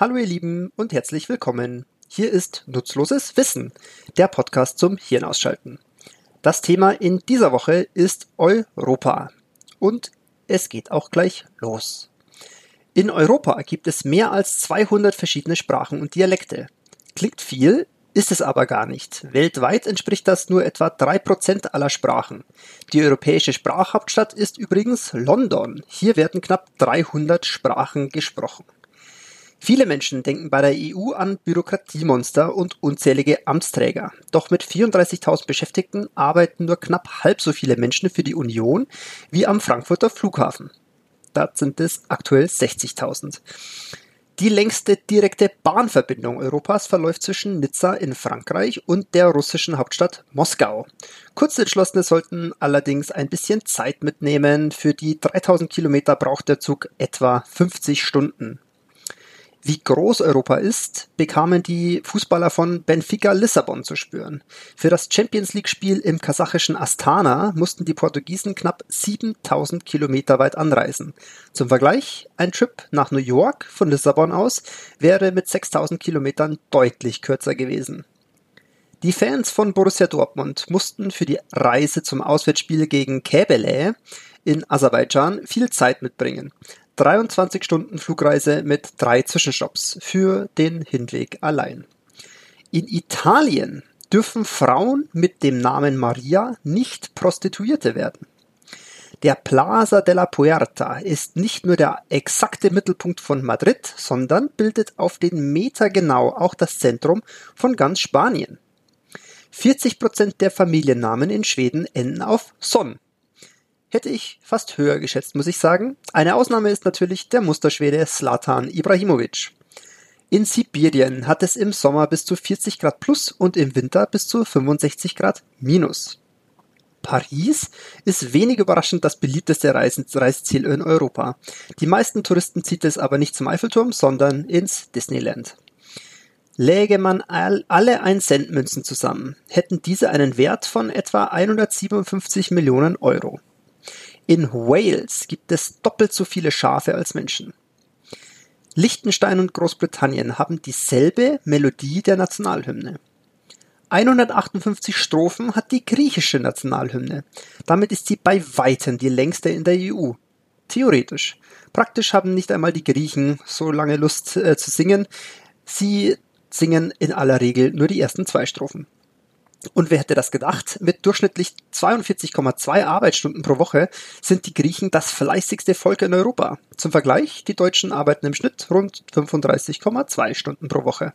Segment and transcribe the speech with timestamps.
[0.00, 1.84] Hallo ihr Lieben und herzlich willkommen.
[2.06, 3.72] Hier ist Nutzloses Wissen,
[4.16, 5.80] der Podcast zum Hirnausschalten.
[6.40, 9.32] Das Thema in dieser Woche ist Europa.
[9.80, 10.12] Und
[10.46, 12.10] es geht auch gleich los.
[12.94, 16.68] In Europa gibt es mehr als 200 verschiedene Sprachen und Dialekte.
[17.16, 19.26] Klingt viel, ist es aber gar nicht.
[19.32, 22.44] Weltweit entspricht das nur etwa 3% aller Sprachen.
[22.92, 25.82] Die europäische Sprachhauptstadt ist übrigens London.
[25.88, 28.64] Hier werden knapp 300 Sprachen gesprochen.
[29.60, 34.12] Viele Menschen denken bei der EU an Bürokratiemonster und unzählige Amtsträger.
[34.30, 38.86] Doch mit 34.000 Beschäftigten arbeiten nur knapp halb so viele Menschen für die Union
[39.30, 40.70] wie am Frankfurter Flughafen.
[41.34, 43.40] Da sind es aktuell 60.000.
[44.38, 50.86] Die längste direkte Bahnverbindung Europas verläuft zwischen Nizza in Frankreich und der russischen Hauptstadt Moskau.
[51.34, 54.70] Kurzentschlossene sollten allerdings ein bisschen Zeit mitnehmen.
[54.70, 58.60] Für die 3000 Kilometer braucht der Zug etwa 50 Stunden.
[59.68, 64.42] Wie groß Europa ist, bekamen die Fußballer von Benfica Lissabon zu spüren.
[64.74, 71.12] Für das Champions League-Spiel im kasachischen Astana mussten die Portugiesen knapp 7000 Kilometer weit anreisen.
[71.52, 74.62] Zum Vergleich, ein Trip nach New York von Lissabon aus
[75.00, 78.06] wäre mit 6000 Kilometern deutlich kürzer gewesen.
[79.02, 83.96] Die Fans von Borussia Dortmund mussten für die Reise zum Auswärtsspiel gegen Kebele
[84.44, 86.54] in Aserbaidschan viel Zeit mitbringen.
[86.98, 91.84] 23 Stunden Flugreise mit drei Zwischenstopps für den Hinweg allein.
[92.72, 98.26] In Italien dürfen Frauen mit dem Namen Maria nicht Prostituierte werden.
[99.22, 105.18] Der Plaza della Puerta ist nicht nur der exakte Mittelpunkt von Madrid, sondern bildet auf
[105.18, 107.22] den Meter genau auch das Zentrum
[107.54, 108.58] von ganz Spanien.
[109.52, 112.98] 40 Prozent der Familiennamen in Schweden enden auf Son
[113.90, 115.96] hätte ich fast höher geschätzt, muss ich sagen.
[116.12, 119.52] Eine Ausnahme ist natürlich der Musterschwede Slatan Ibrahimovic.
[120.30, 124.26] In Sibirien hat es im Sommer bis zu 40 Grad plus und im Winter bis
[124.26, 126.20] zu 65 Grad minus.
[127.00, 127.70] Paris
[128.04, 131.38] ist wenig überraschend das beliebteste Reiseziel in Europa.
[131.80, 135.56] Die meisten Touristen zieht es aber nicht zum Eiffelturm, sondern ins Disneyland.
[136.56, 142.50] Läge man all, alle 1 Cent Münzen zusammen, hätten diese einen Wert von etwa 157
[142.50, 143.40] Millionen Euro.
[144.28, 147.54] In Wales gibt es doppelt so viele Schafe als Menschen.
[148.74, 153.00] Liechtenstein und Großbritannien haben dieselbe Melodie der Nationalhymne.
[153.88, 157.24] 158 Strophen hat die griechische Nationalhymne.
[157.64, 160.12] Damit ist sie bei weitem die längste in der EU.
[160.68, 161.38] Theoretisch.
[161.72, 165.08] Praktisch haben nicht einmal die Griechen so lange Lust äh, zu singen.
[165.64, 166.18] Sie
[166.50, 168.86] singen in aller Regel nur die ersten zwei Strophen.
[169.74, 170.78] Und wer hätte das gedacht?
[170.80, 173.88] Mit durchschnittlich 42,2 Arbeitsstunden pro Woche
[174.22, 176.58] sind die Griechen das fleißigste Volk in Europa.
[176.76, 181.12] Zum Vergleich, die Deutschen arbeiten im Schnitt rund 35,2 Stunden pro Woche.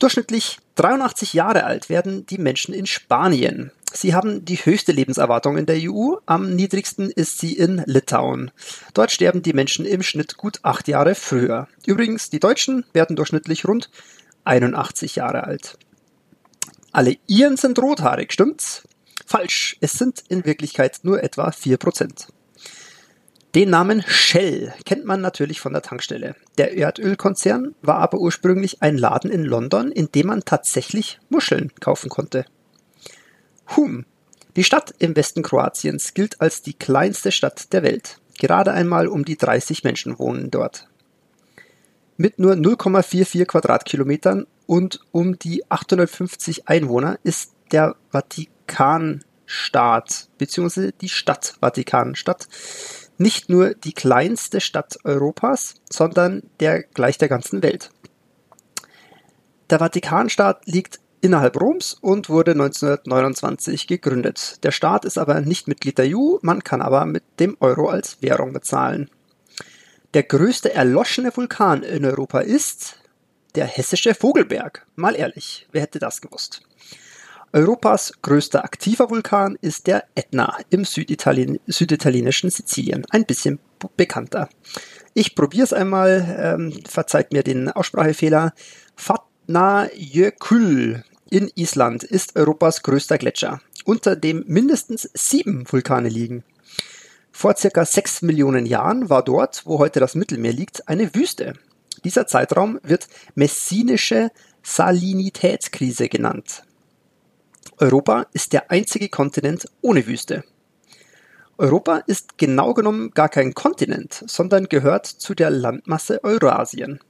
[0.00, 3.70] Durchschnittlich 83 Jahre alt werden die Menschen in Spanien.
[3.92, 8.50] Sie haben die höchste Lebenserwartung in der EU, am niedrigsten ist sie in Litauen.
[8.92, 11.68] Dort sterben die Menschen im Schnitt gut acht Jahre früher.
[11.86, 13.88] Übrigens, die Deutschen werden durchschnittlich rund
[14.42, 15.78] 81 Jahre alt.
[16.94, 18.86] Alle Iren sind rothaarig, stimmt's?
[19.26, 22.28] Falsch, es sind in Wirklichkeit nur etwa 4%.
[23.56, 26.36] Den Namen Shell kennt man natürlich von der Tankstelle.
[26.56, 32.10] Der Erdölkonzern war aber ursprünglich ein Laden in London, in dem man tatsächlich Muscheln kaufen
[32.10, 32.44] konnte.
[33.74, 34.06] Hum.
[34.54, 38.20] Die Stadt im Westen Kroatiens gilt als die kleinste Stadt der Welt.
[38.38, 40.86] Gerade einmal um die 30 Menschen wohnen dort.
[42.16, 50.92] Mit nur 0,44 Quadratkilometern und um die 850 Einwohner ist der Vatikanstaat bzw.
[51.00, 52.46] die Stadt Vatikanstadt
[53.18, 57.90] nicht nur die kleinste Stadt Europas, sondern der gleich der ganzen Welt.
[59.70, 64.62] Der Vatikanstaat liegt innerhalb Roms und wurde 1929 gegründet.
[64.62, 68.20] Der Staat ist aber nicht Mitglied der EU, man kann aber mit dem Euro als
[68.20, 69.10] Währung bezahlen.
[70.14, 73.00] Der größte erloschene Vulkan in Europa ist
[73.56, 74.86] der hessische Vogelberg.
[74.94, 76.62] Mal ehrlich, wer hätte das gewusst?
[77.52, 83.04] Europas größter aktiver Vulkan ist der Ätna im Süditalien, süditalienischen Sizilien.
[83.10, 83.58] Ein bisschen
[83.96, 84.48] bekannter.
[85.14, 88.54] Ich probiere es einmal, ähm, verzeiht mir den Aussprachefehler.
[88.94, 96.44] Vatnajökull in Island ist Europas größter Gletscher, unter dem mindestens sieben Vulkane liegen.
[97.36, 101.54] Vor circa sechs Millionen Jahren war dort, wo heute das Mittelmeer liegt, eine Wüste.
[102.04, 104.30] Dieser Zeitraum wird messinische
[104.62, 106.62] Salinitätskrise genannt.
[107.78, 110.44] Europa ist der einzige Kontinent ohne Wüste.
[111.58, 117.00] Europa ist genau genommen gar kein Kontinent, sondern gehört zu der Landmasse Eurasien.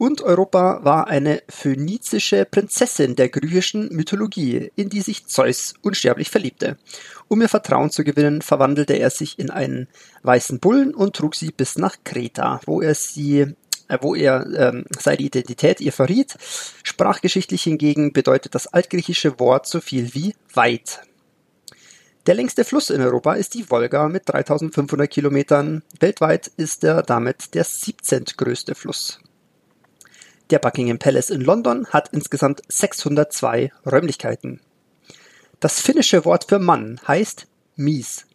[0.00, 6.78] Und Europa war eine phönizische Prinzessin der griechischen Mythologie, in die sich Zeus unsterblich verliebte.
[7.28, 9.88] Um ihr Vertrauen zu gewinnen, verwandelte er sich in einen
[10.22, 13.40] weißen Bullen und trug sie bis nach Kreta, wo er sie
[13.88, 16.34] äh, wo er ähm, seine Identität ihr verriet.
[16.82, 21.00] Sprachgeschichtlich hingegen bedeutet das altgriechische Wort so viel wie weit.
[22.24, 25.82] Der längste Fluss in Europa ist die Wolga mit 3500 Kilometern.
[25.98, 28.24] Weltweit ist er damit der 17.
[28.38, 29.20] größte Fluss.
[30.50, 34.60] Der Buckingham Palace in London hat insgesamt 602 Räumlichkeiten.
[35.60, 38.26] Das finnische Wort für Mann heißt Mies.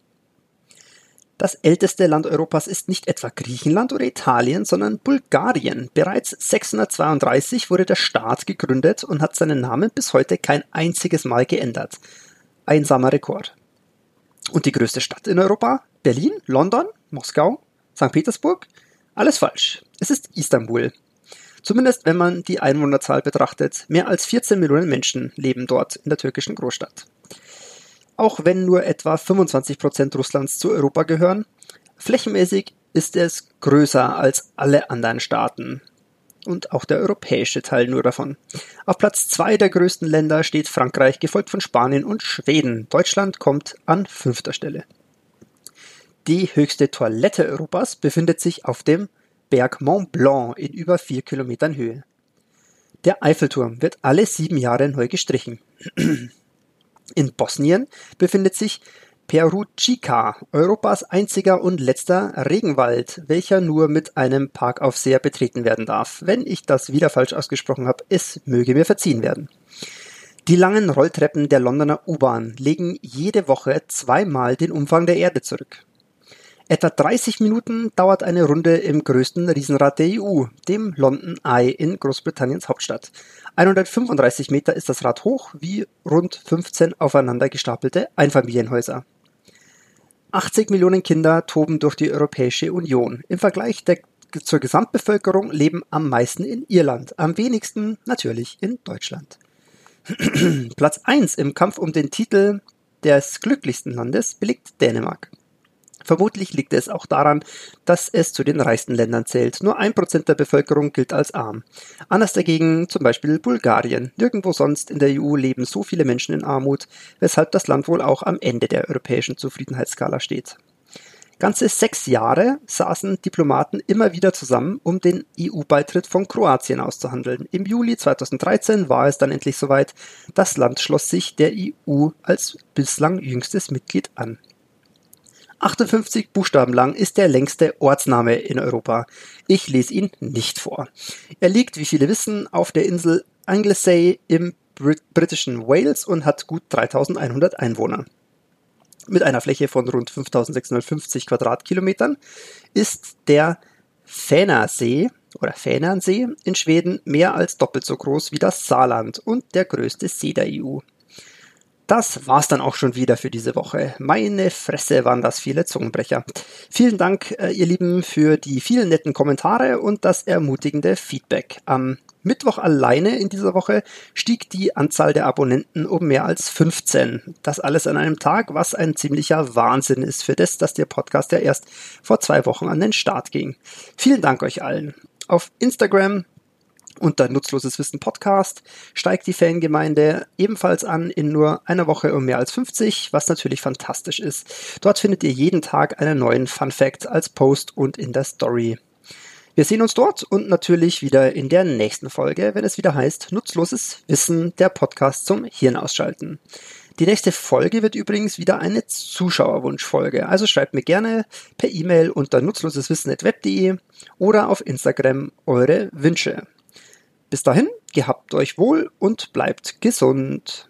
[1.36, 5.90] Das älteste Land Europas ist nicht etwa Griechenland oder Italien, sondern Bulgarien.
[5.92, 11.44] Bereits 632 wurde der Staat gegründet und hat seinen Namen bis heute kein einziges Mal
[11.44, 11.98] geändert.
[12.64, 13.54] Einsamer Rekord.
[14.52, 15.82] Und die größte Stadt in Europa?
[16.02, 17.60] Berlin, London, Moskau,
[17.94, 18.12] St.
[18.12, 18.66] Petersburg?
[19.14, 19.82] Alles falsch.
[20.00, 20.92] Es ist Istanbul.
[21.66, 23.86] Zumindest wenn man die Einwohnerzahl betrachtet.
[23.88, 27.06] Mehr als 14 Millionen Menschen leben dort in der türkischen Großstadt.
[28.16, 31.44] Auch wenn nur etwa 25 Prozent Russlands zu Europa gehören,
[31.96, 35.82] flächenmäßig ist es größer als alle anderen Staaten
[36.46, 38.36] und auch der europäische Teil nur davon.
[38.84, 42.86] Auf Platz zwei der größten Länder steht Frankreich, gefolgt von Spanien und Schweden.
[42.90, 44.84] Deutschland kommt an fünfter Stelle.
[46.28, 49.08] Die höchste Toilette Europas befindet sich auf dem
[49.50, 52.04] Berg Mont Blanc in über vier Kilometern Höhe.
[53.04, 55.60] Der Eiffelturm wird alle sieben Jahre neu gestrichen.
[57.14, 57.86] In Bosnien
[58.18, 58.80] befindet sich
[59.28, 66.22] Perućica, Europas einziger und letzter Regenwald, welcher nur mit einem Parkaufseher betreten werden darf.
[66.24, 69.48] Wenn ich das wieder falsch ausgesprochen habe, es möge mir verziehen werden.
[70.48, 75.84] Die langen Rolltreppen der Londoner U-Bahn legen jede Woche zweimal den Umfang der Erde zurück.
[76.68, 82.00] Etwa 30 Minuten dauert eine Runde im größten Riesenrad der EU, dem London Eye in
[82.00, 83.12] Großbritanniens Hauptstadt.
[83.54, 89.04] 135 Meter ist das Rad hoch, wie rund 15 aufeinander gestapelte Einfamilienhäuser.
[90.32, 93.22] 80 Millionen Kinder toben durch die Europäische Union.
[93.28, 94.00] Im Vergleich der,
[94.42, 99.38] zur Gesamtbevölkerung leben am meisten in Irland, am wenigsten natürlich in Deutschland.
[100.76, 102.60] Platz 1 im Kampf um den Titel
[103.04, 105.30] des glücklichsten Landes belegt Dänemark.
[106.06, 107.42] Vermutlich liegt es auch daran,
[107.84, 109.60] dass es zu den reichsten Ländern zählt.
[109.62, 111.64] Nur ein Prozent der Bevölkerung gilt als arm.
[112.08, 114.12] Anders dagegen zum Beispiel Bulgarien.
[114.16, 116.86] Nirgendwo sonst in der EU leben so viele Menschen in Armut,
[117.18, 120.56] weshalb das Land wohl auch am Ende der europäischen Zufriedenheitsskala steht.
[121.38, 127.46] Ganze sechs Jahre saßen Diplomaten immer wieder zusammen, um den EU-Beitritt von Kroatien auszuhandeln.
[127.50, 129.92] Im Juli 2013 war es dann endlich soweit.
[130.34, 134.38] Das Land schloss sich der EU als bislang jüngstes Mitglied an.
[135.58, 139.06] 58 Buchstaben lang ist der längste Ortsname in Europa.
[139.46, 140.88] Ich lese ihn nicht vor.
[141.40, 146.46] Er liegt, wie viele wissen, auf der Insel Anglesey im Brit britischen Wales und hat
[146.46, 148.04] gut 3100 Einwohner.
[149.08, 152.18] Mit einer Fläche von rund 5650 Quadratkilometern
[152.74, 153.58] ist der
[154.04, 155.08] Fänersee
[155.40, 160.08] oder Fänernsee in Schweden mehr als doppelt so groß wie das Saarland und der größte
[160.08, 160.78] See der EU.
[161.86, 163.94] Das war's dann auch schon wieder für diese Woche.
[163.98, 166.24] Meine Fresse waren das viele Zungenbrecher.
[166.68, 171.58] Vielen Dank, äh, ihr Lieben, für die vielen netten Kommentare und das ermutigende Feedback.
[171.64, 177.36] Am Mittwoch alleine in dieser Woche stieg die Anzahl der Abonnenten um mehr als 15.
[177.44, 181.30] Das alles an einem Tag, was ein ziemlicher Wahnsinn ist für das, dass der Podcast
[181.30, 181.66] ja erst
[182.02, 183.54] vor zwei Wochen an den Start ging.
[183.96, 184.94] Vielen Dank euch allen.
[185.28, 186.24] Auf Instagram
[187.00, 188.62] unter Nutzloses Wissen Podcast
[188.94, 193.60] steigt die Fangemeinde ebenfalls an in nur einer Woche um mehr als 50, was natürlich
[193.60, 194.78] fantastisch ist.
[194.80, 198.78] Dort findet ihr jeden Tag einen neuen Fun Fact als Post und in der Story.
[199.54, 203.32] Wir sehen uns dort und natürlich wieder in der nächsten Folge, wenn es wieder heißt
[203.32, 206.38] Nutzloses Wissen, der Podcast zum Hirn ausschalten.
[206.98, 210.28] Die nächste Folge wird übrigens wieder eine Zuschauerwunschfolge.
[210.28, 211.26] Also schreibt mir gerne
[211.58, 213.76] per E-Mail unter nutzloseswissen.web.de
[214.18, 216.46] oder auf Instagram eure Wünsche.
[217.30, 220.68] Bis dahin, gehabt euch wohl und bleibt gesund.